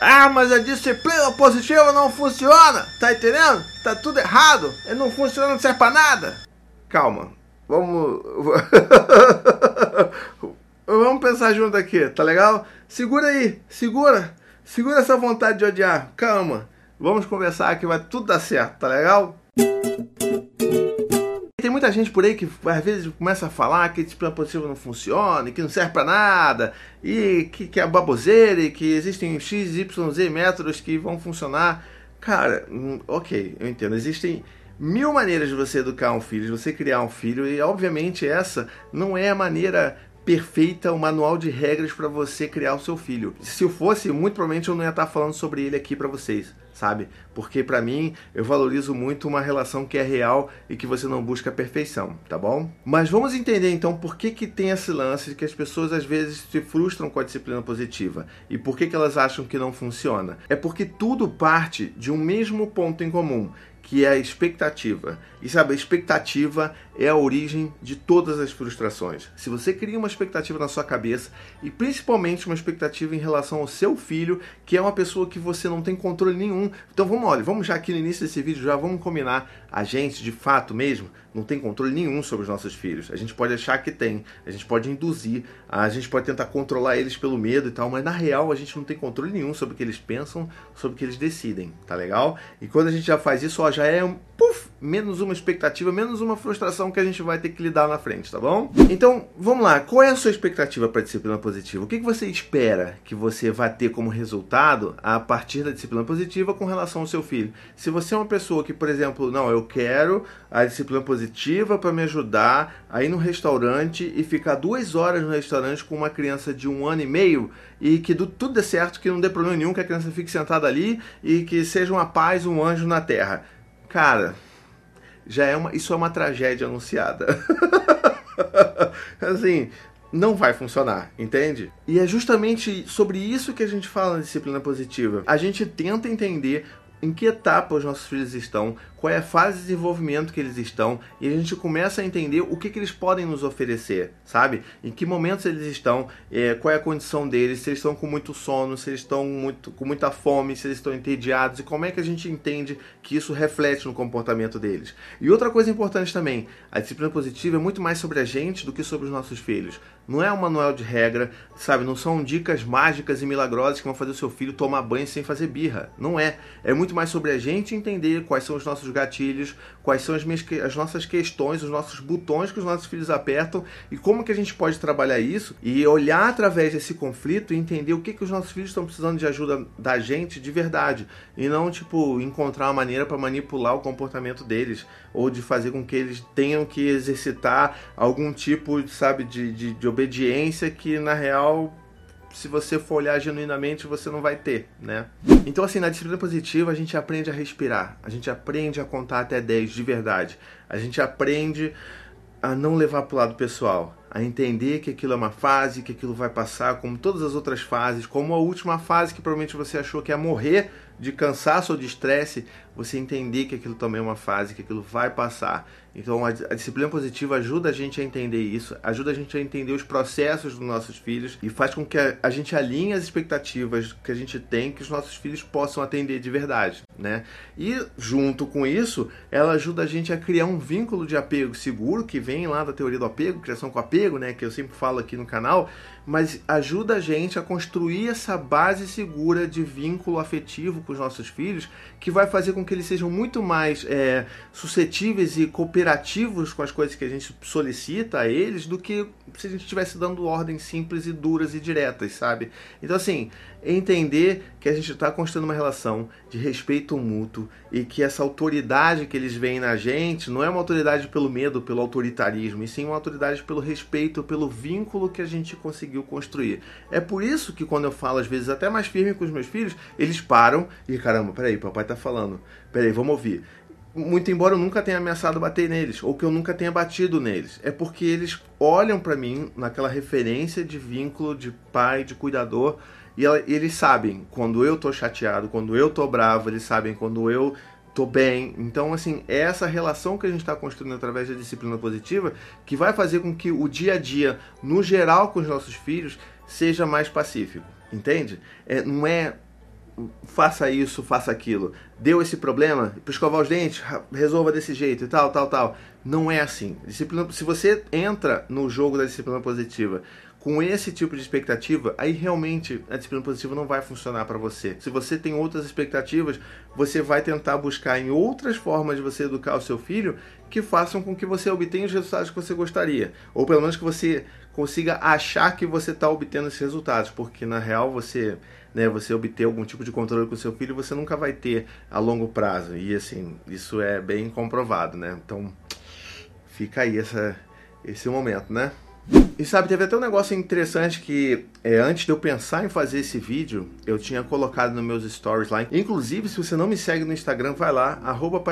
Ah, 0.00 0.28
mas 0.28 0.50
a 0.50 0.58
disciplina 0.58 1.32
positiva 1.32 1.92
não 1.92 2.10
funciona, 2.10 2.86
tá 2.98 3.12
entendendo? 3.12 3.64
Tá 3.82 3.94
tudo 3.94 4.18
errado, 4.18 4.72
não 4.96 5.10
funciona, 5.10 5.48
não 5.48 5.58
serve 5.58 5.78
pra 5.78 5.90
nada. 5.90 6.36
Calma, 6.88 7.32
vamos. 7.68 8.22
vamos 10.86 11.20
pensar 11.20 11.52
junto 11.52 11.76
aqui, 11.76 12.08
tá 12.08 12.22
legal? 12.22 12.66
Segura 12.88 13.28
aí, 13.28 13.60
segura, 13.68 14.34
segura 14.64 15.00
essa 15.00 15.16
vontade 15.16 15.58
de 15.58 15.64
odiar, 15.64 16.10
calma. 16.16 16.68
Vamos 16.98 17.26
conversar 17.26 17.78
que 17.78 17.86
vai 17.86 17.98
tudo 17.98 18.26
dar 18.26 18.40
certo, 18.40 18.78
tá 18.78 18.88
legal? 18.88 19.36
Tem 21.64 21.70
muita 21.70 21.90
gente 21.90 22.10
por 22.10 22.26
aí 22.26 22.34
que 22.34 22.46
às 22.66 22.84
vezes 22.84 23.10
começa 23.18 23.46
a 23.46 23.48
falar 23.48 23.88
que 23.88 24.04
disciplina 24.04 24.30
positiva 24.34 24.68
não 24.68 24.76
funciona, 24.76 25.50
que 25.50 25.62
não 25.62 25.68
serve 25.70 25.92
para 25.92 26.04
nada, 26.04 26.74
e 27.02 27.48
que, 27.50 27.66
que 27.66 27.80
é 27.80 27.86
baboseira, 27.86 28.60
e 28.60 28.70
que 28.70 28.92
existem 28.92 29.40
X, 29.40 29.74
Y, 29.74 30.10
Z 30.10 30.28
métodos 30.28 30.82
que 30.82 30.98
vão 30.98 31.18
funcionar. 31.18 31.82
Cara, 32.20 32.66
hum, 32.70 33.00
ok, 33.08 33.56
eu 33.58 33.66
entendo. 33.66 33.94
Existem 33.94 34.44
mil 34.78 35.10
maneiras 35.10 35.48
de 35.48 35.54
você 35.54 35.78
educar 35.78 36.12
um 36.12 36.20
filho, 36.20 36.44
de 36.44 36.50
você 36.50 36.70
criar 36.70 37.00
um 37.00 37.08
filho, 37.08 37.46
e 37.46 37.58
obviamente 37.62 38.28
essa 38.28 38.68
não 38.92 39.16
é 39.16 39.30
a 39.30 39.34
maneira 39.34 39.96
perfeita, 40.22 40.92
o 40.92 40.96
um 40.96 40.98
manual 40.98 41.38
de 41.38 41.48
regras 41.48 41.92
para 41.92 42.08
você 42.08 42.46
criar 42.46 42.74
o 42.74 42.78
seu 42.78 42.98
filho. 42.98 43.34
Se 43.40 43.64
eu 43.64 43.70
fosse, 43.70 44.12
muito 44.12 44.34
provavelmente 44.34 44.68
eu 44.68 44.74
não 44.74 44.84
ia 44.84 44.90
estar 44.90 45.06
falando 45.06 45.32
sobre 45.32 45.62
ele 45.62 45.76
aqui 45.76 45.96
para 45.96 46.08
vocês, 46.08 46.54
sabe? 46.74 47.08
Porque 47.32 47.62
para 47.62 47.80
mim 47.80 48.12
eu 48.34 48.44
valorizo 48.44 48.94
muito 48.94 49.26
uma 49.26 49.40
relação 49.40 49.86
que 49.86 49.96
é 49.96 50.02
real 50.02 50.50
e 50.68 50.76
que 50.76 50.86
você 50.86 51.06
não 51.06 51.22
busca 51.22 51.48
a 51.48 51.52
perfeição, 51.52 52.18
tá 52.28 52.36
bom? 52.36 52.70
Mas 52.84 53.08
vamos 53.08 53.32
entender 53.32 53.70
então 53.70 53.96
por 53.96 54.16
que 54.16 54.32
que 54.32 54.46
tem 54.46 54.70
esse 54.70 54.90
lance 54.92 55.30
de 55.30 55.36
que 55.36 55.44
as 55.44 55.54
pessoas 55.54 55.92
às 55.92 56.04
vezes 56.04 56.44
se 56.50 56.60
frustram 56.60 57.08
com 57.08 57.20
a 57.20 57.24
disciplina 57.24 57.62
positiva 57.62 58.26
e 58.50 58.58
por 58.58 58.76
que 58.76 58.88
que 58.88 58.96
elas 58.96 59.16
acham 59.16 59.44
que 59.44 59.58
não 59.58 59.72
funciona. 59.72 60.36
É 60.48 60.56
porque 60.56 60.84
tudo 60.84 61.28
parte 61.28 61.94
de 61.96 62.10
um 62.10 62.16
mesmo 62.16 62.66
ponto 62.66 63.04
em 63.04 63.10
comum, 63.10 63.50
que 63.84 64.04
é 64.04 64.08
a 64.08 64.16
expectativa. 64.16 65.18
E 65.42 65.48
sabe, 65.48 65.72
a 65.72 65.76
expectativa 65.76 66.74
é 66.98 67.08
a 67.08 67.14
origem 67.14 67.72
de 67.82 67.94
todas 67.94 68.40
as 68.40 68.50
frustrações. 68.50 69.28
Se 69.36 69.50
você 69.50 69.74
cria 69.74 69.98
uma 69.98 70.08
expectativa 70.08 70.58
na 70.58 70.68
sua 70.68 70.82
cabeça, 70.82 71.30
e 71.62 71.70
principalmente 71.70 72.46
uma 72.46 72.54
expectativa 72.54 73.14
em 73.14 73.18
relação 73.18 73.58
ao 73.60 73.68
seu 73.68 73.94
filho, 73.94 74.40
que 74.64 74.76
é 74.76 74.80
uma 74.80 74.92
pessoa 74.92 75.28
que 75.28 75.38
você 75.38 75.68
não 75.68 75.82
tem 75.82 75.94
controle 75.94 76.34
nenhum. 76.34 76.70
Então 76.92 77.06
vamos, 77.06 77.28
olha, 77.28 77.42
vamos 77.42 77.66
já 77.66 77.74
aqui 77.74 77.92
no 77.92 77.98
início 77.98 78.26
desse 78.26 78.40
vídeo, 78.40 78.62
já 78.62 78.74
vamos 78.74 79.02
combinar. 79.02 79.50
A 79.76 79.82
gente, 79.82 80.22
de 80.22 80.30
fato 80.30 80.72
mesmo, 80.72 81.10
não 81.34 81.42
tem 81.42 81.58
controle 81.58 81.92
nenhum 81.92 82.22
sobre 82.22 82.44
os 82.44 82.48
nossos 82.48 82.72
filhos. 82.74 83.10
A 83.10 83.16
gente 83.16 83.34
pode 83.34 83.52
achar 83.52 83.76
que 83.78 83.90
tem, 83.90 84.24
a 84.46 84.50
gente 84.52 84.64
pode 84.64 84.88
induzir, 84.88 85.42
a 85.68 85.88
gente 85.88 86.08
pode 86.08 86.26
tentar 86.26 86.44
controlar 86.44 86.96
eles 86.96 87.16
pelo 87.16 87.36
medo 87.36 87.68
e 87.68 87.72
tal, 87.72 87.90
mas 87.90 88.04
na 88.04 88.12
real 88.12 88.52
a 88.52 88.54
gente 88.54 88.76
não 88.76 88.84
tem 88.84 88.96
controle 88.96 89.32
nenhum 89.32 89.52
sobre 89.52 89.74
o 89.74 89.76
que 89.76 89.82
eles 89.82 89.98
pensam, 89.98 90.48
sobre 90.76 90.94
o 90.94 90.98
que 90.98 91.04
eles 91.04 91.16
decidem, 91.16 91.72
tá 91.88 91.96
legal? 91.96 92.38
E 92.60 92.68
quando 92.68 92.86
a 92.86 92.92
gente 92.92 93.04
já 93.04 93.18
faz 93.18 93.42
isso, 93.42 93.62
ó, 93.62 93.70
já 93.72 93.84
é 93.84 94.04
um 94.04 94.16
puff, 94.36 94.68
menos 94.80 95.20
uma 95.20 95.32
expectativa, 95.32 95.90
menos 95.90 96.20
uma 96.20 96.36
frustração 96.36 96.92
que 96.92 97.00
a 97.00 97.04
gente 97.04 97.20
vai 97.20 97.38
ter 97.38 97.48
que 97.48 97.62
lidar 97.62 97.88
na 97.88 97.98
frente, 97.98 98.30
tá 98.30 98.38
bom? 98.38 98.72
Então, 98.88 99.26
vamos 99.36 99.64
lá, 99.64 99.80
qual 99.80 100.04
é 100.04 100.10
a 100.10 100.16
sua 100.16 100.30
expectativa 100.30 100.88
para 100.88 101.00
a 101.00 101.04
disciplina 101.04 101.36
positiva? 101.36 101.82
O 101.82 101.86
que, 101.88 101.98
que 101.98 102.04
você 102.04 102.26
espera 102.26 102.96
que 103.04 103.14
você 103.14 103.50
vai 103.50 103.72
ter 103.74 103.88
como 103.88 104.08
resultado 104.08 104.94
a 105.02 105.18
partir 105.18 105.64
da 105.64 105.72
disciplina 105.72 106.04
positiva 106.04 106.54
com 106.54 106.64
relação 106.64 107.00
ao 107.00 107.06
seu 107.08 107.22
filho? 107.22 107.52
Se 107.74 107.90
você 107.90 108.14
é 108.14 108.16
uma 108.16 108.26
pessoa 108.26 108.62
que, 108.62 108.72
por 108.72 108.88
exemplo, 108.88 109.30
não, 109.30 109.50
eu 109.50 109.63
quero 109.64 110.24
a 110.50 110.64
disciplina 110.64 111.02
positiva 111.02 111.78
para 111.78 111.92
me 111.92 112.02
ajudar 112.02 112.84
a 112.88 113.02
ir 113.02 113.08
no 113.08 113.16
restaurante 113.16 114.12
e 114.16 114.22
ficar 114.22 114.54
duas 114.54 114.94
horas 114.94 115.22
no 115.22 115.30
restaurante 115.30 115.84
com 115.84 115.96
uma 115.96 116.10
criança 116.10 116.52
de 116.52 116.68
um 116.68 116.86
ano 116.86 117.02
e 117.02 117.06
meio 117.06 117.50
e 117.80 117.98
que 117.98 118.14
do, 118.14 118.26
tudo 118.26 118.54
dê 118.54 118.62
certo, 118.62 119.00
que 119.00 119.10
não 119.10 119.20
dê 119.20 119.28
problema 119.28 119.56
nenhum, 119.56 119.74
que 119.74 119.80
a 119.80 119.84
criança 119.84 120.10
fique 120.10 120.30
sentada 120.30 120.66
ali 120.66 121.00
e 121.22 121.42
que 121.42 121.64
seja 121.64 121.92
uma 121.92 122.06
paz, 122.06 122.46
um 122.46 122.62
anjo 122.62 122.86
na 122.86 123.00
terra. 123.00 123.44
Cara, 123.88 124.34
já 125.26 125.44
é 125.44 125.56
uma, 125.56 125.74
isso 125.74 125.92
é 125.92 125.96
uma 125.96 126.10
tragédia 126.10 126.66
anunciada. 126.66 127.26
assim, 129.20 129.70
não 130.14 130.36
vai 130.36 130.52
funcionar, 130.52 131.10
entende? 131.18 131.72
E 131.88 131.98
é 131.98 132.06
justamente 132.06 132.84
sobre 132.88 133.18
isso 133.18 133.52
que 133.52 133.62
a 133.62 133.66
gente 133.66 133.88
fala 133.88 134.14
na 134.14 134.20
disciplina 134.20 134.60
positiva. 134.60 135.24
A 135.26 135.36
gente 135.36 135.66
tenta 135.66 136.08
entender 136.08 136.66
em 137.02 137.12
que 137.12 137.26
etapa 137.26 137.74
os 137.74 137.84
nossos 137.84 138.06
filhos 138.06 138.32
estão, 138.32 138.76
qual 139.04 139.12
é 139.12 139.18
a 139.18 139.22
fase 139.22 139.58
de 139.58 139.64
desenvolvimento 139.64 140.32
que 140.32 140.40
eles 140.40 140.56
estão, 140.56 140.98
e 141.20 141.28
a 141.28 141.30
gente 141.30 141.54
começa 141.54 142.00
a 142.00 142.04
entender 142.06 142.40
o 142.40 142.56
que, 142.56 142.70
que 142.70 142.78
eles 142.78 142.90
podem 142.90 143.26
nos 143.26 143.42
oferecer, 143.42 144.12
sabe? 144.24 144.62
Em 144.82 144.90
que 144.90 145.04
momentos 145.04 145.44
eles 145.44 145.66
estão, 145.66 146.08
é, 146.32 146.54
qual 146.54 146.72
é 146.72 146.78
a 146.78 146.80
condição 146.80 147.28
deles, 147.28 147.58
se 147.58 147.68
eles 147.68 147.80
estão 147.80 147.94
com 147.94 148.06
muito 148.06 148.32
sono, 148.32 148.78
se 148.78 148.88
eles 148.88 149.00
estão 149.00 149.26
muito, 149.26 149.70
com 149.72 149.84
muita 149.84 150.10
fome, 150.10 150.56
se 150.56 150.66
eles 150.66 150.78
estão 150.78 150.94
entediados, 150.94 151.60
e 151.60 151.62
como 151.62 151.84
é 151.84 151.90
que 151.90 152.00
a 152.00 152.02
gente 152.02 152.30
entende 152.30 152.78
que 153.02 153.14
isso 153.14 153.34
reflete 153.34 153.84
no 153.84 153.92
comportamento 153.92 154.58
deles. 154.58 154.94
E 155.20 155.30
outra 155.30 155.50
coisa 155.50 155.70
importante 155.70 156.10
também, 156.10 156.48
a 156.72 156.80
disciplina 156.80 157.10
positiva 157.10 157.56
é 157.56 157.60
muito 157.60 157.82
mais 157.82 157.98
sobre 157.98 158.20
a 158.20 158.24
gente 158.24 158.64
do 158.64 158.72
que 158.72 158.82
sobre 158.82 159.04
os 159.04 159.12
nossos 159.12 159.38
filhos. 159.38 159.78
Não 160.06 160.22
é 160.22 160.30
um 160.30 160.36
manual 160.36 160.72
de 160.72 160.82
regra, 160.82 161.30
sabe? 161.56 161.82
Não 161.82 161.96
são 161.96 162.22
dicas 162.22 162.62
mágicas 162.62 163.22
e 163.22 163.26
milagrosas 163.26 163.80
que 163.80 163.86
vão 163.86 163.94
fazer 163.94 164.10
o 164.10 164.14
seu 164.14 164.28
filho 164.28 164.52
tomar 164.52 164.82
banho 164.82 165.06
sem 165.06 165.24
fazer 165.24 165.46
birra. 165.46 165.90
Não 165.98 166.20
é. 166.20 166.36
É 166.62 166.74
muito 166.74 166.94
mais 166.94 167.08
sobre 167.08 167.30
a 167.30 167.38
gente 167.38 167.74
entender 167.74 168.24
quais 168.24 168.44
são 168.44 168.54
os 168.56 168.64
nossos 168.64 168.90
gatilhos, 168.94 169.54
quais 169.82 170.00
são 170.00 170.14
as, 170.14 170.24
minhas, 170.24 170.42
as 170.64 170.74
nossas 170.74 171.04
questões, 171.04 171.62
os 171.62 171.68
nossos 171.68 172.00
botões 172.00 172.50
que 172.50 172.58
os 172.58 172.64
nossos 172.64 172.86
filhos 172.86 173.10
apertam 173.10 173.62
e 173.90 173.98
como 173.98 174.24
que 174.24 174.32
a 174.32 174.34
gente 174.34 174.54
pode 174.54 174.78
trabalhar 174.78 175.18
isso 175.18 175.54
e 175.62 175.86
olhar 175.86 176.30
através 176.30 176.72
desse 176.72 176.94
conflito 176.94 177.52
e 177.52 177.56
entender 177.56 177.92
o 177.92 178.00
que, 178.00 178.14
que 178.14 178.24
os 178.24 178.30
nossos 178.30 178.52
filhos 178.52 178.70
estão 178.70 178.86
precisando 178.86 179.18
de 179.18 179.26
ajuda 179.26 179.66
da 179.78 179.98
gente 179.98 180.40
de 180.40 180.50
verdade. 180.50 181.06
E 181.36 181.48
não, 181.48 181.70
tipo, 181.70 182.20
encontrar 182.20 182.68
uma 182.68 182.74
maneira 182.74 183.04
para 183.04 183.18
manipular 183.18 183.74
o 183.74 183.80
comportamento 183.80 184.44
deles 184.44 184.86
ou 185.12 185.28
de 185.28 185.42
fazer 185.42 185.70
com 185.70 185.84
que 185.84 185.96
eles 185.96 186.24
tenham 186.34 186.64
que 186.64 186.88
exercitar 186.88 187.78
algum 187.96 188.32
tipo, 188.32 188.86
sabe, 188.88 189.24
de, 189.24 189.52
de, 189.52 189.74
de 189.74 189.88
obediência 189.88 190.70
que 190.70 190.98
na 190.98 191.14
real 191.14 191.74
se 192.34 192.48
você 192.48 192.78
for 192.78 192.96
olhar 192.96 193.18
genuinamente, 193.20 193.86
você 193.86 194.10
não 194.10 194.20
vai 194.20 194.34
ter, 194.34 194.68
né? 194.80 195.06
Então, 195.46 195.62
assim, 195.62 195.78
na 195.78 195.88
disciplina 195.88 196.18
positiva, 196.18 196.72
a 196.72 196.74
gente 196.74 196.96
aprende 196.96 197.30
a 197.30 197.32
respirar, 197.32 197.96
a 198.02 198.10
gente 198.10 198.28
aprende 198.28 198.80
a 198.80 198.84
contar 198.84 199.20
até 199.20 199.40
10 199.40 199.70
de 199.70 199.82
verdade, 199.82 200.38
a 200.68 200.76
gente 200.76 201.00
aprende 201.00 201.72
a 202.42 202.54
não 202.54 202.74
levar 202.74 203.02
para 203.02 203.14
o 203.14 203.18
lado 203.18 203.34
pessoal, 203.36 203.96
a 204.14 204.22
entender 204.22 204.78
que 204.78 204.90
aquilo 204.90 205.12
é 205.12 205.16
uma 205.16 205.32
fase, 205.32 205.82
que 205.82 205.90
aquilo 205.90 206.14
vai 206.14 206.30
passar, 206.30 206.80
como 206.80 206.96
todas 206.96 207.20
as 207.20 207.34
outras 207.34 207.60
fases, 207.60 208.06
como 208.06 208.32
a 208.32 208.38
última 208.38 208.78
fase 208.78 209.12
que 209.12 209.20
provavelmente 209.20 209.56
você 209.56 209.76
achou 209.76 210.00
que 210.00 210.12
ia 210.12 210.16
morrer 210.16 210.70
de 211.00 211.10
cansaço 211.10 211.72
ou 211.72 211.78
de 211.78 211.86
estresse, 211.86 212.46
você 212.76 212.96
entender 212.96 213.46
que 213.46 213.54
aquilo 213.54 213.74
também 213.74 214.00
é 214.00 214.02
uma 214.02 214.16
fase, 214.16 214.54
que 214.54 214.62
aquilo 214.62 214.82
vai 214.82 215.10
passar. 215.10 215.68
Então 215.94 216.24
a, 216.26 216.28
a, 216.28 216.54
disciplina 216.54 216.88
positiva 216.88 217.36
ajuda 217.36 217.68
a 217.68 217.72
gente 217.72 218.00
a 218.00 218.04
entender 218.04 218.42
isso, 218.42 218.76
ajuda 218.82 219.12
a 219.12 219.14
gente 219.14 219.36
a 219.36 219.40
entender 219.40 219.72
os 219.72 219.82
processos 219.82 220.54
dos 220.58 220.66
nossos 220.66 220.96
filhos 220.96 221.38
e 221.40 221.48
faz 221.48 221.72
com 221.72 221.86
que 221.86 221.96
a, 221.96 222.18
a 222.20 222.30
gente 222.30 222.56
alinhe 222.56 222.92
as 222.92 223.04
expectativas 223.04 223.92
que 223.92 224.10
a 224.10 224.14
gente 224.14 224.40
tem 224.40 224.72
que 224.72 224.82
os 224.82 224.90
nossos 224.90 225.14
filhos 225.14 225.42
possam 225.42 225.82
atender 225.82 226.18
de 226.18 226.30
verdade, 226.30 226.82
né? 226.98 227.22
E 227.56 227.80
junto 227.96 228.44
com 228.44 228.66
isso, 228.66 229.08
ela 229.30 229.52
ajuda 229.52 229.82
a 229.82 229.86
gente 229.86 230.12
a 230.12 230.16
criar 230.16 230.46
um 230.46 230.58
vínculo 230.58 231.06
de 231.06 231.16
apego 231.16 231.54
seguro 231.54 232.04
que 232.04 232.18
vem 232.18 232.48
lá 232.48 232.64
da 232.64 232.72
teoria 232.72 232.98
do 232.98 233.04
apego, 233.04 233.40
criação 233.40 233.70
com 233.70 233.78
apego, 233.78 234.03
né, 234.12 234.32
que 234.32 234.44
eu 234.44 234.50
sempre 234.50 234.76
falo 234.76 234.98
aqui 234.98 235.16
no 235.16 235.26
canal, 235.26 235.68
mas 236.06 236.40
ajuda 236.46 236.96
a 236.96 237.00
gente 237.00 237.38
a 237.38 237.42
construir 237.42 238.08
essa 238.08 238.36
base 238.36 238.86
segura 238.86 239.46
de 239.46 239.62
vínculo 239.62 240.18
afetivo 240.18 240.82
com 240.82 240.92
os 240.92 240.98
nossos 240.98 241.28
filhos, 241.28 241.68
que 241.98 242.10
vai 242.10 242.26
fazer 242.26 242.52
com 242.52 242.64
que 242.64 242.74
eles 242.74 242.86
sejam 242.86 243.10
muito 243.10 243.42
mais 243.42 243.86
é, 243.88 244.26
suscetíveis 244.52 245.38
e 245.38 245.46
cooperativos 245.46 246.52
com 246.52 246.62
as 246.62 246.70
coisas 246.70 246.94
que 246.94 247.04
a 247.04 247.08
gente 247.08 247.34
solicita 247.42 248.20
a 248.20 248.28
eles 248.28 248.66
do 248.66 248.78
que 248.78 249.06
se 249.36 249.46
a 249.46 249.50
gente 249.50 249.62
estivesse 249.62 249.96
dando 249.96 250.26
ordens 250.26 250.62
simples 250.62 251.06
e 251.06 251.12
duras 251.12 251.54
e 251.54 251.60
diretas, 251.60 252.12
sabe? 252.12 252.50
Então, 252.82 252.96
assim, 252.96 253.30
entender 253.64 254.44
que 254.60 254.68
a 254.68 254.74
gente 254.74 254.92
está 254.92 255.10
construindo 255.10 255.44
uma 255.44 255.54
relação 255.54 256.08
de 256.28 256.38
respeito 256.38 256.98
mútuo 256.98 257.48
e 257.72 257.84
que 257.84 258.02
essa 258.02 258.22
autoridade 258.22 259.06
que 259.06 259.16
eles 259.16 259.34
veem 259.34 259.58
na 259.58 259.76
gente 259.76 260.30
não 260.30 260.44
é 260.44 260.48
uma 260.48 260.58
autoridade 260.58 261.08
pelo 261.08 261.30
medo, 261.30 261.62
pelo 261.62 261.80
autoritarismo, 261.80 262.62
e 262.62 262.68
sim 262.68 262.84
uma 262.84 262.94
autoridade 262.94 263.42
pelo 263.42 263.60
respeito, 263.60 263.93
pelo 264.22 264.48
vínculo 264.48 265.08
que 265.08 265.22
a 265.22 265.26
gente 265.26 265.56
conseguiu 265.56 266.02
construir. 266.02 266.60
É 266.90 267.00
por 267.00 267.22
isso 267.22 267.52
que 267.52 267.64
quando 267.64 267.84
eu 267.84 267.92
falo, 267.92 268.18
às 268.18 268.26
vezes, 268.26 268.48
até 268.48 268.68
mais 268.68 268.86
firme 268.86 269.14
com 269.14 269.24
os 269.24 269.30
meus 269.30 269.46
filhos, 269.46 269.76
eles 269.98 270.20
param 270.20 270.68
e, 270.88 270.98
caramba, 270.98 271.32
peraí, 271.32 271.56
papai 271.56 271.84
tá 271.84 271.96
falando, 271.96 272.40
peraí, 272.72 272.92
vamos 272.92 273.12
ouvir. 273.12 273.42
Muito 273.94 274.28
embora 274.30 274.54
eu 274.54 274.58
nunca 274.58 274.82
tenha 274.82 274.98
ameaçado 274.98 275.38
bater 275.38 275.68
neles, 275.68 276.02
ou 276.02 276.14
que 276.16 276.24
eu 276.24 276.30
nunca 276.30 276.52
tenha 276.52 276.72
batido 276.72 277.20
neles, 277.20 277.60
é 277.62 277.70
porque 277.70 278.04
eles 278.04 278.42
olham 278.58 278.98
para 278.98 279.14
mim 279.14 279.52
naquela 279.56 279.88
referência 279.88 280.64
de 280.64 280.78
vínculo 280.78 281.34
de 281.34 281.52
pai, 281.72 282.02
de 282.02 282.14
cuidador, 282.14 282.78
e 283.16 283.24
eles 283.24 283.74
sabem 283.74 284.26
quando 284.32 284.64
eu 284.64 284.76
tô 284.76 284.92
chateado, 284.92 285.48
quando 285.48 285.76
eu 285.76 285.88
tô 285.88 286.08
bravo, 286.08 286.50
eles 286.50 286.64
sabem 286.64 286.92
quando 286.92 287.30
eu 287.30 287.54
tô 287.94 288.04
bem. 288.04 288.54
Então, 288.58 288.92
assim, 288.92 289.22
é 289.28 289.38
essa 289.38 289.66
relação 289.66 290.18
que 290.18 290.26
a 290.26 290.30
gente 290.30 290.40
está 290.40 290.56
construindo 290.56 290.94
através 290.94 291.28
da 291.28 291.34
disciplina 291.34 291.78
positiva 291.78 292.32
que 292.66 292.76
vai 292.76 292.92
fazer 292.92 293.20
com 293.20 293.34
que 293.34 293.52
o 293.52 293.68
dia 293.68 293.94
a 293.94 293.98
dia, 293.98 294.38
no 294.62 294.82
geral, 294.82 295.28
com 295.28 295.40
os 295.40 295.46
nossos 295.46 295.74
filhos, 295.74 296.18
seja 296.46 296.84
mais 296.84 297.08
pacífico. 297.08 297.64
Entende? 297.92 298.40
É, 298.66 298.82
não 298.82 299.06
é 299.06 299.36
faça 300.24 300.70
isso, 300.70 301.02
faça 301.02 301.30
aquilo. 301.30 301.72
Deu 301.98 302.20
esse 302.20 302.36
problema, 302.36 302.94
para 303.04 303.12
escovar 303.12 303.40
os 303.40 303.48
dentes, 303.48 303.82
resolva 304.12 304.50
desse 304.50 304.74
jeito 304.74 305.04
e 305.04 305.06
tal, 305.06 305.30
tal, 305.30 305.46
tal. 305.46 305.76
Não 306.04 306.30
é 306.30 306.40
assim. 306.40 306.76
Disciplina, 306.86 307.30
se 307.30 307.44
você 307.44 307.84
entra 307.92 308.44
no 308.48 308.68
jogo 308.68 308.98
da 308.98 309.04
disciplina 309.04 309.40
positiva 309.40 310.02
com 310.44 310.62
esse 310.62 310.92
tipo 310.92 311.16
de 311.16 311.22
expectativa, 311.22 311.94
aí 311.96 312.12
realmente 312.12 312.84
a 312.90 312.98
disciplina 312.98 313.24
positiva 313.24 313.54
não 313.54 313.66
vai 313.66 313.80
funcionar 313.80 314.26
para 314.26 314.36
você. 314.36 314.76
Se 314.78 314.90
você 314.90 315.16
tem 315.16 315.32
outras 315.32 315.64
expectativas, 315.64 316.38
você 316.76 317.00
vai 317.00 317.22
tentar 317.22 317.56
buscar 317.56 317.98
em 317.98 318.10
outras 318.10 318.54
formas 318.54 318.96
de 318.96 319.02
você 319.02 319.24
educar 319.24 319.56
o 319.56 319.60
seu 319.62 319.78
filho 319.78 320.18
que 320.50 320.60
façam 320.60 321.00
com 321.00 321.16
que 321.16 321.24
você 321.24 321.48
obtenha 321.48 321.86
os 321.86 321.92
resultados 321.94 322.28
que 322.28 322.36
você 322.36 322.52
gostaria, 322.52 323.14
ou 323.32 323.46
pelo 323.46 323.62
menos 323.62 323.74
que 323.74 323.82
você 323.82 324.26
consiga 324.52 324.98
achar 325.00 325.56
que 325.56 325.64
você 325.64 325.92
está 325.92 326.10
obtendo 326.10 326.48
esses 326.48 326.60
resultados, 326.60 327.10
porque 327.10 327.46
na 327.46 327.58
real 327.58 327.90
você, 327.90 328.36
né, 328.74 328.86
você 328.86 329.14
obter 329.14 329.44
algum 329.44 329.64
tipo 329.64 329.82
de 329.82 329.90
controle 329.90 330.26
com 330.26 330.36
seu 330.36 330.52
filho, 330.52 330.74
você 330.74 330.94
nunca 330.94 331.16
vai 331.16 331.32
ter 331.32 331.64
a 331.90 331.98
longo 331.98 332.28
prazo. 332.28 332.76
E 332.76 332.94
assim, 332.94 333.34
isso 333.48 333.80
é 333.80 333.98
bem 333.98 334.28
comprovado, 334.28 334.98
né? 334.98 335.18
Então, 335.24 335.50
fica 336.48 336.82
aí 336.82 336.98
essa, 336.98 337.34
esse 337.82 338.10
momento, 338.10 338.52
né? 338.52 338.72
E 339.36 339.44
sabe, 339.44 339.66
teve 339.66 339.82
até 339.82 339.96
um 339.96 340.00
negócio 340.00 340.36
interessante 340.36 341.00
que 341.00 341.44
é, 341.62 341.78
antes 341.78 342.06
de 342.06 342.12
eu 342.12 342.16
pensar 342.16 342.64
em 342.64 342.68
fazer 342.68 343.00
esse 343.00 343.18
vídeo, 343.18 343.68
eu 343.84 343.98
tinha 343.98 344.22
colocado 344.22 344.72
nos 344.72 344.84
meus 344.84 345.12
stories 345.12 345.50
lá. 345.50 345.66
Inclusive, 345.72 346.28
se 346.28 346.36
você 346.36 346.56
não 346.56 346.68
me 346.68 346.76
segue 346.76 347.04
no 347.04 347.12
Instagram, 347.12 347.52
vai 347.52 347.72
lá, 347.72 348.00
arroba 348.04 348.42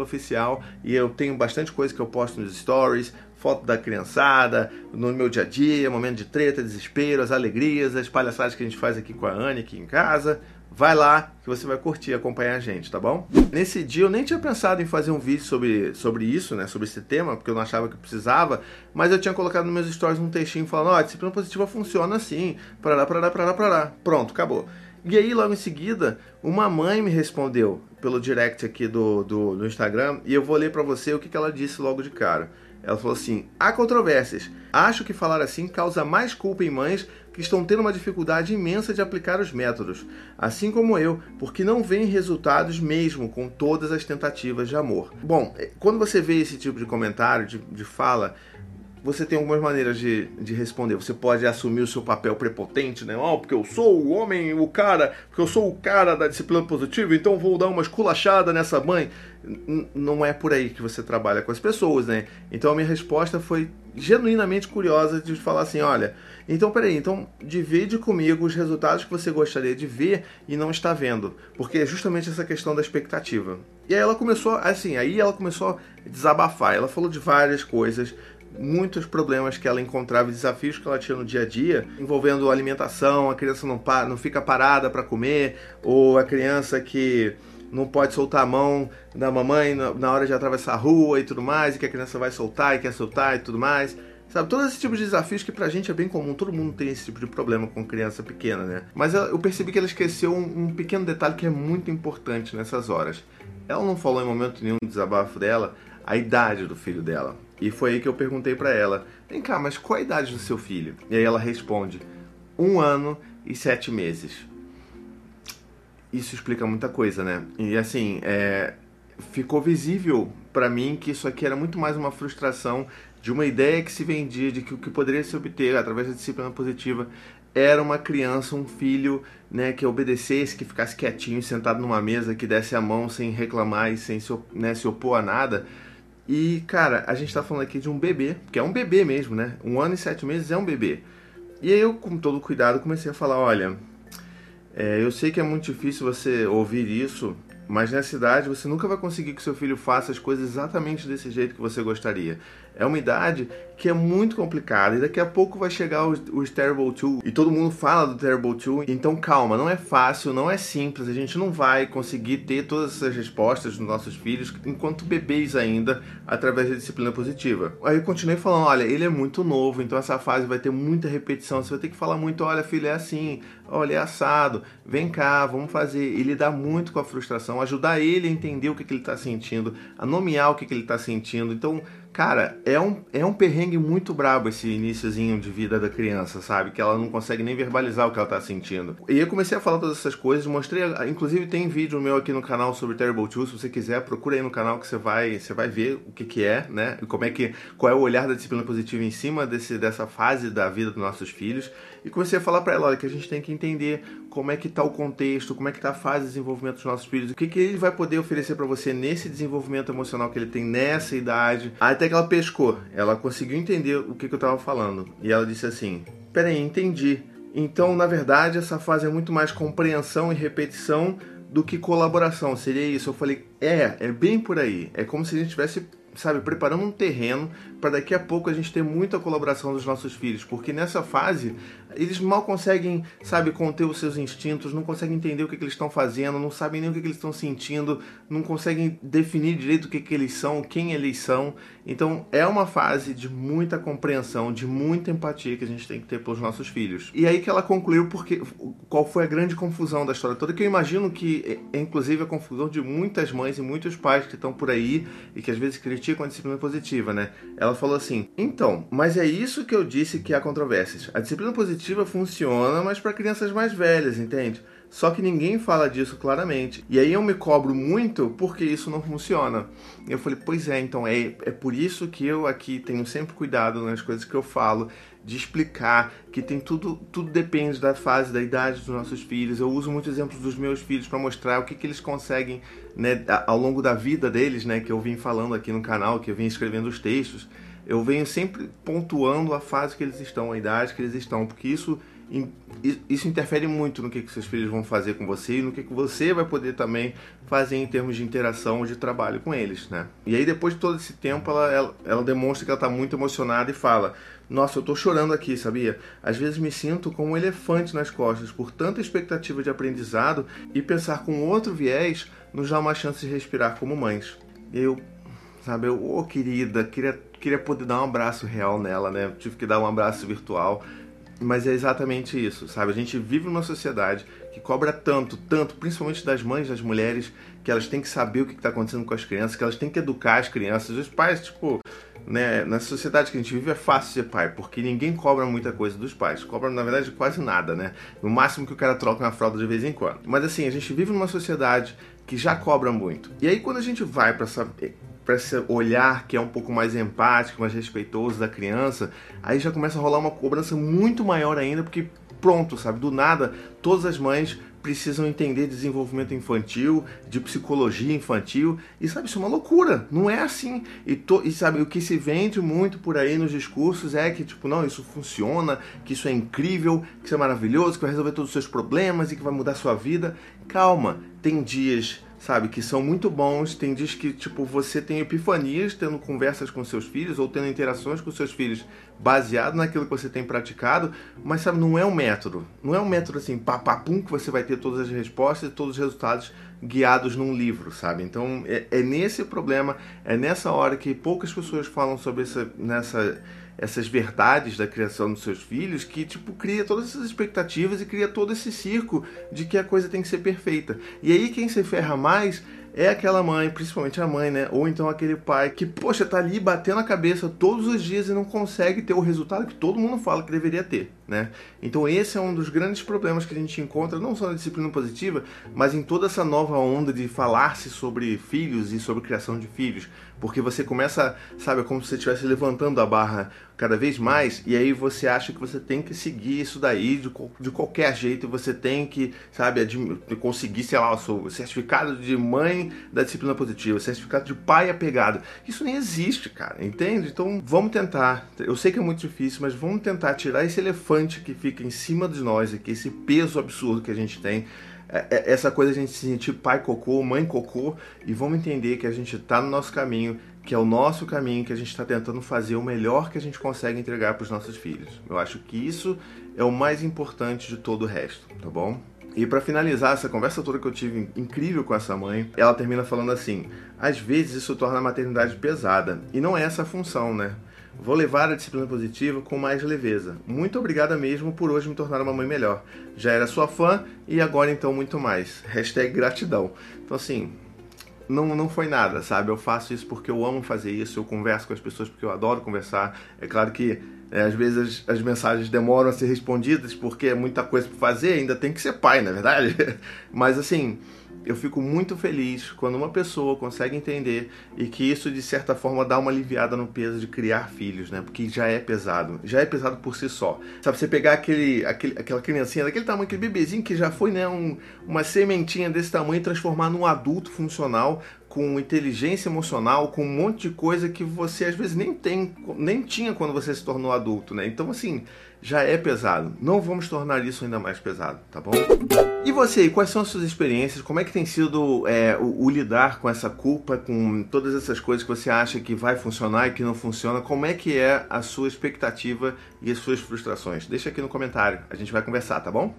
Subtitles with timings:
[0.00, 5.12] oficial, e eu tenho bastante coisa que eu posto nos stories, foto da criançada, no
[5.12, 8.78] meu dia a dia, momento de treta, desespero, as alegrias, as palhaçadas que a gente
[8.78, 10.40] faz aqui com a Anne aqui em casa.
[10.76, 13.28] Vai lá que você vai curtir acompanhar a gente, tá bom?
[13.52, 16.66] Nesse dia eu nem tinha pensado em fazer um vídeo sobre, sobre isso, né?
[16.66, 18.60] Sobre esse tema, porque eu não achava que precisava,
[18.92, 22.16] mas eu tinha colocado nos meus stories um textinho falando, ó, oh, disciplina positiva funciona
[22.16, 23.92] assim, parará, parará, parará, parará.
[24.02, 24.66] Pronto, acabou.
[25.04, 29.66] E aí, logo em seguida, uma mãe me respondeu pelo direct aqui do, do, do
[29.66, 32.50] Instagram, e eu vou ler para você o que, que ela disse logo de cara.
[32.86, 34.50] Ela falou assim: há controvérsias.
[34.72, 38.94] Acho que falar assim causa mais culpa em mães que estão tendo uma dificuldade imensa
[38.94, 40.06] de aplicar os métodos,
[40.38, 45.12] assim como eu, porque não veem resultados mesmo com todas as tentativas de amor.
[45.22, 48.36] Bom, eh, quando você vê esse tipo de comentário, de, de fala,
[49.04, 50.94] você tem algumas maneiras de, de responder.
[50.94, 53.14] Você pode assumir o seu papel prepotente, né?
[53.14, 56.64] Oh, porque eu sou o homem, o cara, porque eu sou o cara da disciplina
[56.64, 59.10] positiva, então vou dar uma esculachada nessa mãe.
[59.44, 62.24] N não é por aí que você trabalha com as pessoas, né?
[62.50, 66.14] Então a minha resposta foi genuinamente curiosa de falar assim: olha,
[66.48, 70.94] então peraí, então divide comigo os resultados que você gostaria de ver e não está
[70.94, 71.34] vendo.
[71.58, 73.58] Porque é justamente essa questão da expectativa.
[73.86, 76.74] E aí ela começou, assim, aí ela começou a desabafar.
[76.74, 78.14] Ela falou de várias coisas
[78.58, 83.30] muitos problemas que ela encontrava, desafios que ela tinha no dia a dia, envolvendo alimentação,
[83.30, 87.34] a criança não, não fica parada para comer, ou a criança que
[87.70, 91.42] não pode soltar a mão da mamãe na hora de atravessar a rua e tudo
[91.42, 93.96] mais, e que a criança vai soltar e quer soltar e tudo mais.
[94.28, 96.88] Sabe, todos esses tipos de desafios que pra gente é bem comum, todo mundo tem
[96.88, 98.82] esse tipo de problema com criança pequena, né?
[98.94, 102.88] Mas eu percebi que ela esqueceu um, um pequeno detalhe que é muito importante nessas
[102.88, 103.22] horas.
[103.68, 107.36] Ela não falou em momento nenhum do desabafo dela a idade do filho dela.
[107.60, 110.38] E foi aí que eu perguntei para ela: vem cá, mas qual a idade do
[110.38, 110.94] seu filho?
[111.10, 112.00] E aí ela responde:
[112.58, 114.46] um ano e sete meses.
[116.12, 117.44] Isso explica muita coisa, né?
[117.58, 118.74] E assim, é,
[119.32, 122.86] ficou visível para mim que isso aqui era muito mais uma frustração
[123.20, 126.14] de uma ideia que se vendia de que o que poderia se obter através da
[126.14, 127.08] disciplina positiva
[127.54, 132.46] era uma criança, um filho, né, que obedecesse, que ficasse quietinho, sentado numa mesa, que
[132.46, 135.66] desse a mão sem reclamar e sem se, né, se opor a nada.
[136.28, 139.34] E, cara, a gente tá falando aqui de um bebê, que é um bebê mesmo,
[139.34, 139.54] né?
[139.62, 141.00] Um ano e sete meses é um bebê.
[141.60, 143.76] E aí eu, com todo cuidado, comecei a falar, olha,
[144.74, 148.86] é, eu sei que é muito difícil você ouvir isso, mas nessa idade você nunca
[148.86, 152.38] vai conseguir que seu filho faça as coisas exatamente desse jeito que você gostaria.
[152.76, 156.50] É uma idade que é muito complicada e daqui a pouco vai chegar os, os
[156.50, 158.88] Terrible 2 e todo mundo fala do Terrible 2.
[158.88, 162.96] Então calma, não é fácil, não é simples, a gente não vai conseguir ter todas
[162.96, 167.76] essas respostas dos nossos filhos enquanto bebês ainda através da disciplina positiva.
[167.84, 171.08] Aí eu continuei falando, olha, ele é muito novo, então essa fase vai ter muita
[171.08, 175.08] repetição, você vai ter que falar muito, olha filho, é assim, olha, é assado, vem
[175.08, 176.04] cá, vamos fazer.
[176.04, 179.16] E lidar muito com a frustração, ajudar ele a entender o que, que ele está
[179.16, 181.52] sentindo, a nomear o que, que ele está sentindo.
[181.52, 181.82] Então
[182.14, 186.70] Cara, é um, é um perrengue muito brabo esse iníciozinho de vida da criança, sabe?
[186.70, 188.96] Que ela não consegue nem verbalizar o que ela tá sentindo.
[189.08, 192.40] E eu comecei a falar todas essas coisas, mostrei, inclusive tem vídeo meu aqui no
[192.40, 195.52] canal sobre Terrible Two, se você quiser, procura aí no canal que você vai, você
[195.52, 196.98] vai ver o que que é, né?
[197.02, 200.06] E como é que, qual é o olhar da disciplina positiva em cima desse, dessa
[200.06, 201.68] fase da vida dos nossos filhos.
[202.04, 204.56] E comecei a falar para ela, olha, que a gente tem que entender como é
[204.56, 207.30] que tá o contexto, como é que tá a fase de desenvolvimento dos nossos filhos,
[207.30, 210.62] o que que ele vai poder oferecer para você nesse desenvolvimento emocional que ele tem
[210.62, 211.72] nessa idade.
[211.80, 215.08] Até que ela pescou, ela conseguiu entender o que, que eu tava falando.
[215.22, 217.22] E ela disse assim: "Peraí, entendi.
[217.54, 221.16] Então, na verdade, essa fase é muito mais compreensão e repetição
[221.48, 222.54] do que colaboração.
[222.54, 224.90] Seria isso?" Eu falei: "É, é bem por aí.
[224.92, 227.50] É como se a gente tivesse sabe, preparando um terreno
[227.84, 231.54] para daqui a pouco a gente ter muita colaboração dos nossos filhos, porque nessa fase
[231.94, 235.74] eles mal conseguem, sabe, conter os seus instintos, não conseguem entender o que, que eles
[235.74, 239.84] estão fazendo, não sabem nem o que, que eles estão sentindo, não conseguem definir direito
[239.84, 241.54] o que, que eles são, quem eles são.
[241.86, 246.06] Então é uma fase de muita compreensão, de muita empatia que a gente tem que
[246.06, 247.12] ter pelos nossos filhos.
[247.14, 248.40] E aí que ela concluiu porque
[248.88, 252.26] qual foi a grande confusão da história toda, que eu imagino que é inclusive a
[252.26, 255.78] confusão de muitas mães e muitos pais que estão por aí e que às vezes
[255.78, 257.30] criticam a disciplina positiva, né?
[257.56, 261.10] Ela falou assim: "Então, mas é isso que eu disse que há controvérsias.
[261.14, 264.62] A disciplina positiva funciona, mas para crianças mais velhas, entende?
[264.94, 266.84] Só que ninguém fala disso claramente.
[266.88, 269.66] E aí eu me cobro muito porque isso não funciona.
[270.08, 273.84] Eu falei, pois é, então é, é por isso que eu aqui tenho sempre cuidado
[273.84, 274.88] nas coisas que eu falo,
[275.24, 279.58] de explicar que tem tudo, tudo depende da fase, da idade dos nossos filhos.
[279.58, 282.62] Eu uso muitos exemplos dos meus filhos para mostrar o que, que eles conseguem
[282.94, 286.30] né, ao longo da vida deles, né, que eu vim falando aqui no canal, que
[286.30, 287.48] eu vim escrevendo os textos.
[287.86, 291.68] Eu venho sempre pontuando a fase que eles estão, a idade que eles estão, porque
[291.68, 291.98] isso
[293.08, 295.82] isso interfere muito no que, que seus filhos vão fazer com você e no que,
[295.82, 297.14] que você vai poder também
[297.46, 300.06] fazer em termos de interação, de trabalho com eles, né?
[300.26, 303.14] E aí depois de todo esse tempo ela, ela, ela demonstra que ela está muito
[303.14, 304.14] emocionada e fala
[304.48, 305.98] nossa, eu tô chorando aqui, sabia?
[306.22, 310.82] Às vezes me sinto como um elefante nas costas por tanta expectativa de aprendizado e
[310.82, 314.36] pensar com outro viés nos dá uma chance de respirar como mães.
[314.72, 315.00] Eu,
[315.64, 319.30] sabe, eu, ô oh, querida, queria, queria poder dar um abraço real nela, né?
[319.38, 320.82] tive que dar um abraço virtual
[321.40, 322.92] mas é exatamente isso, sabe?
[322.92, 327.32] A gente vive numa sociedade que cobra tanto, tanto, principalmente das mães, das mulheres,
[327.62, 329.90] que elas têm que saber o que está acontecendo com as crianças, que elas têm
[329.90, 330.96] que educar as crianças.
[330.96, 331.80] Os pais, tipo,
[332.26, 335.72] né, na sociedade que a gente vive é fácil ser pai, porque ninguém cobra muita
[335.72, 336.44] coisa dos pais.
[336.44, 337.92] Cobra, na verdade, quase nada, né?
[338.22, 340.20] No máximo que o cara troca uma fralda de vez em quando.
[340.24, 341.96] Mas assim, a gente vive numa sociedade
[342.26, 343.30] que já cobra muito.
[343.42, 346.72] E aí quando a gente vai para saber para esse olhar que é um pouco
[346.72, 349.10] mais empático, mais respeitoso da criança,
[349.42, 352.06] aí já começa a rolar uma cobrança muito maior ainda, porque
[352.40, 359.08] pronto, sabe, do nada, todas as mães precisam entender desenvolvimento infantil, de psicologia infantil, e
[359.08, 360.84] sabe, isso é uma loucura, não é assim.
[361.06, 364.44] E, to, e sabe, o que se vende muito por aí nos discursos é que,
[364.44, 368.32] tipo, não, isso funciona, que isso é incrível, que isso é maravilhoso, que vai resolver
[368.32, 370.36] todos os seus problemas e que vai mudar a sua vida.
[370.68, 372.68] Calma, tem dias sabe?
[372.68, 373.74] Que são muito bons.
[373.74, 378.20] Tem dias que, tipo, você tem epifanias tendo conversas com seus filhos ou tendo interações
[378.20, 378.84] com seus filhos
[379.18, 382.66] baseado naquilo que você tem praticado, mas, sabe, não é um método.
[382.82, 385.96] Não é um método assim, papapum, que você vai ter todas as respostas e todos
[385.96, 388.22] os resultados guiados num livro, sabe?
[388.22, 393.42] Então, é, é nesse problema, é nessa hora que poucas pessoas falam sobre essa, nessa
[393.76, 398.28] essas verdades da criação dos seus filhos que tipo cria todas essas expectativas e cria
[398.28, 400.98] todo esse circo de que a coisa tem que ser perfeita.
[401.22, 402.62] E aí quem se ferra mais
[402.96, 404.68] é aquela mãe, principalmente a mãe, né?
[404.70, 408.32] Ou então aquele pai que, poxa, tá ali batendo a cabeça todos os dias e
[408.32, 411.50] não consegue ter o resultado que todo mundo fala que deveria ter, né?
[411.82, 414.88] Então esse é um dos grandes problemas que a gente encontra, não só na disciplina
[414.90, 415.42] positiva,
[415.74, 420.08] mas em toda essa nova onda de falar-se sobre filhos e sobre criação de filhos.
[420.40, 424.76] Porque você começa, sabe, como se você estivesse levantando a barra cada vez mais, e
[424.76, 428.72] aí você acha que você tem que seguir isso daí de, de qualquer jeito, você
[428.72, 429.84] tem que, sabe,
[430.40, 435.42] conseguir, sei lá, o seu certificado de mãe da disciplina positiva, certificado de pai apegado.
[435.66, 437.28] Isso nem existe, cara, entende?
[437.28, 438.48] Então vamos tentar.
[438.58, 441.90] Eu sei que é muito difícil, mas vamos tentar tirar esse elefante que fica em
[441.90, 444.66] cima de nós aqui, esse peso absurdo que a gente tem
[445.08, 447.94] é, é, essa coisa a gente se sentir pai cocô, mãe cocô,
[448.26, 451.64] e vamos entender que a gente está no nosso caminho, que é o nosso caminho,
[451.64, 454.50] que a gente está tentando fazer o melhor que a gente consegue entregar para os
[454.50, 455.20] nossos filhos.
[455.28, 456.18] Eu acho que isso
[456.56, 459.00] é o mais importante de todo o resto, tá bom?
[459.36, 463.04] E para finalizar essa conversa toda que eu tive incrível com essa mãe, ela termina
[463.04, 463.66] falando assim:
[463.98, 467.54] às vezes isso torna a maternidade pesada, e não é essa a função, né?
[468.00, 470.36] Vou levar a disciplina positiva com mais leveza.
[470.46, 472.82] Muito obrigada mesmo por hoje me tornar uma mãe melhor.
[473.16, 475.62] Já era sua fã e agora então muito mais.
[475.66, 476.72] Hashtag gratidão.
[477.04, 477.52] Então assim,
[478.28, 479.50] não, não foi nada, sabe?
[479.50, 482.30] Eu faço isso porque eu amo fazer isso, eu converso com as pessoas porque eu
[482.30, 483.18] adoro conversar.
[483.40, 484.00] É claro que
[484.30, 487.98] é, às vezes as, as, mensagens demoram a ser respondidas porque é muita coisa para
[487.98, 489.76] fazer, ainda tem que ser pai, na é verdade?
[490.32, 490.98] Mas assim,
[491.44, 496.04] eu fico muito feliz quando uma pessoa consegue entender e que isso de certa forma
[496.04, 498.22] dá uma aliviada no peso de criar filhos, né?
[498.22, 500.60] Porque já é pesado, já é pesado por si só.
[500.80, 504.48] Sabe, você pegar aquele, aquele aquela criancinha daquele tamanho, aquele bebezinho que já foi, né,
[504.48, 508.22] um, uma sementinha desse tamanho e transformar num adulto funcional
[508.54, 513.02] com inteligência emocional, com um monte de coisa que você às vezes nem tem, nem
[513.02, 514.64] tinha quando você se tornou adulto, né?
[514.64, 515.24] Então, assim,
[515.60, 516.52] já é pesado.
[516.62, 518.70] Não vamos tornar isso ainda mais pesado, tá bom?
[519.44, 521.02] E você, quais são as suas experiências?
[521.02, 525.00] Como é que tem sido é, o, o, lidar com essa culpa, com todas essas
[525.00, 527.40] coisas que você acha que vai funcionar e que não funciona?
[527.40, 530.86] Como é que é a sua expectativa e as suas frustrações?
[530.86, 532.94] Deixa aqui no comentário, a gente vai conversar, tá bom?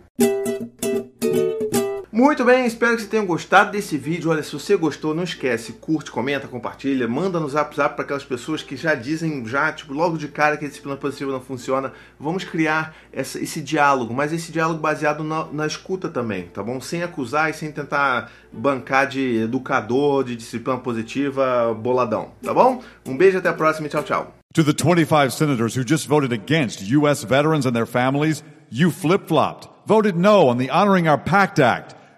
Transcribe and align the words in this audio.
Muito 2.26 2.44
bem, 2.44 2.66
espero 2.66 2.96
que 2.96 3.04
você 3.04 3.08
tenha 3.08 3.24
gostado 3.24 3.72
desse 3.72 4.00
vídeo. 4.00 4.32
Olha, 4.32 4.42
se 4.42 4.52
você 4.52 4.76
gostou, 4.76 5.14
não 5.14 5.22
esquece, 5.22 5.74
curte, 5.74 6.10
comenta, 6.10 6.48
compartilha, 6.48 7.08
manda 7.08 7.40
no 7.40 7.48
zap 7.48 7.76
zap 7.76 7.94
para 7.94 8.04
aquelas 8.04 8.24
pessoas 8.24 8.64
que 8.64 8.76
já 8.76 8.96
dizem, 8.96 9.46
já, 9.46 9.72
tipo, 9.72 9.94
logo 9.94 10.18
de 10.18 10.28
cara 10.28 10.58
que 10.58 10.66
a 10.66 10.68
disciplina 10.68 10.98
positiva 10.98 11.32
não 11.32 11.40
funciona. 11.40 11.94
Vamos 12.20 12.44
criar 12.44 12.96
essa, 13.14 13.40
esse 13.40 13.62
diálogo, 13.62 14.12
mas 14.12 14.34
esse 14.34 14.52
diálogo 14.52 14.80
baseado 14.80 15.24
na, 15.24 15.46
na, 15.54 15.68
escuta 15.68 16.10
também, 16.10 16.48
tá 16.48 16.64
bom? 16.64 16.82
Sem 16.82 17.04
acusar 17.04 17.52
e 17.52 17.54
sem 17.54 17.72
tentar 17.72 18.32
bancar 18.52 19.06
de 19.06 19.44
educador, 19.44 20.24
de 20.24 20.36
disciplina 20.36 20.80
positiva, 20.80 21.76
boladão, 21.76 22.32
tá 22.42 22.56
bom? 22.56 22.82
Um 23.06 23.16
beijo, 23.16 23.38
até 23.38 23.50
a 23.50 23.54
próxima 23.54 23.86
e 23.86 23.90
tchau, 23.92 24.02
tchau. 24.02 24.34
To 24.56 24.64
the 24.64 24.74
25 24.74 25.32
senators 25.32 25.78
who 25.78 25.86
just 25.88 26.08
voted 26.08 26.34
against 26.34 26.82
U.S. 26.92 27.24
veterans 27.24 27.68
and 27.68 27.74
their 27.74 27.86
families, 27.86 28.44
you 28.72 28.90
flip-flopped, 28.90 29.70
voted 29.86 30.16
no 30.16 30.48
on 30.50 30.58
the 30.58 30.72
Honoring 30.72 31.08
Our 31.08 31.20
Pact 31.20 31.60
Act. 31.60 31.94